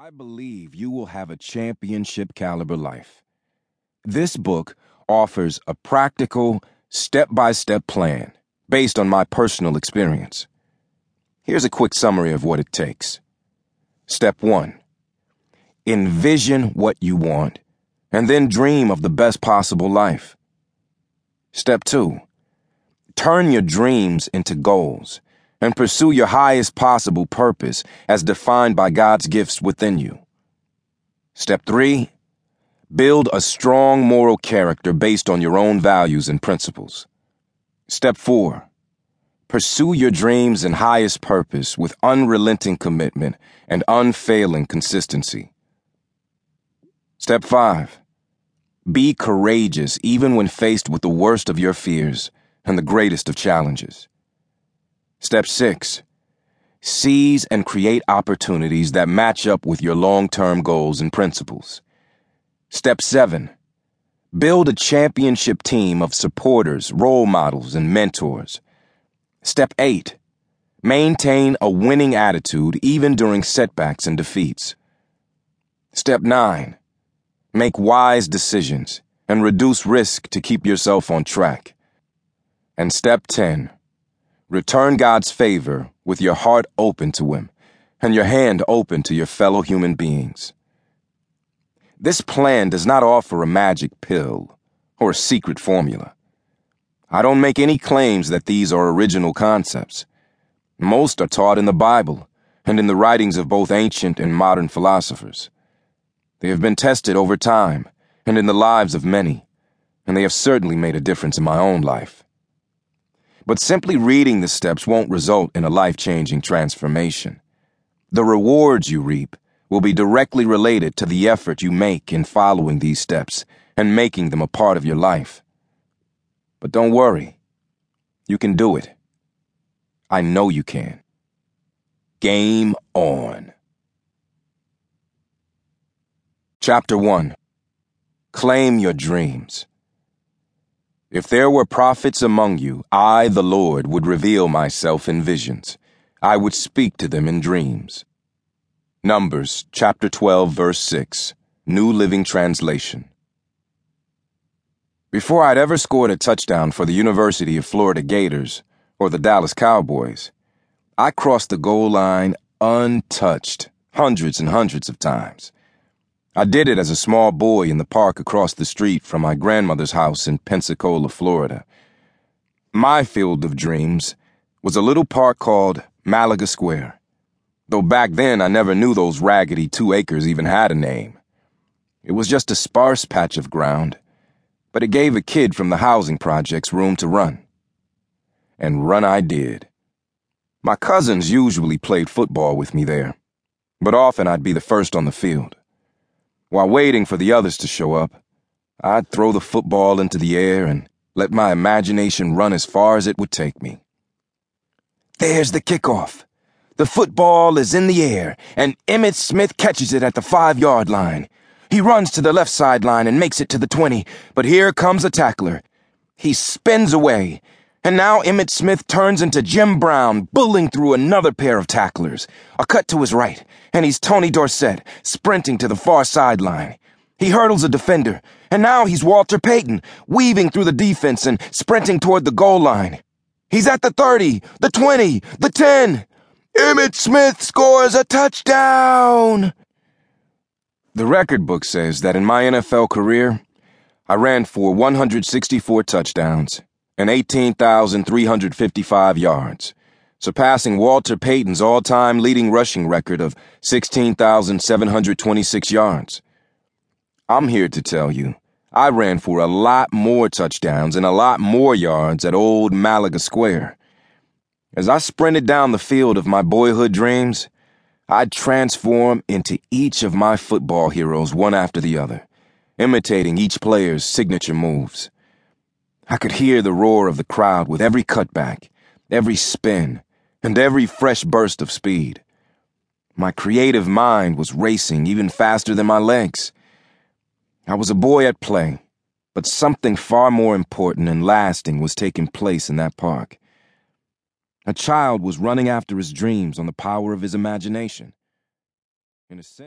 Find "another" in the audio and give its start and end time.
220.92-221.32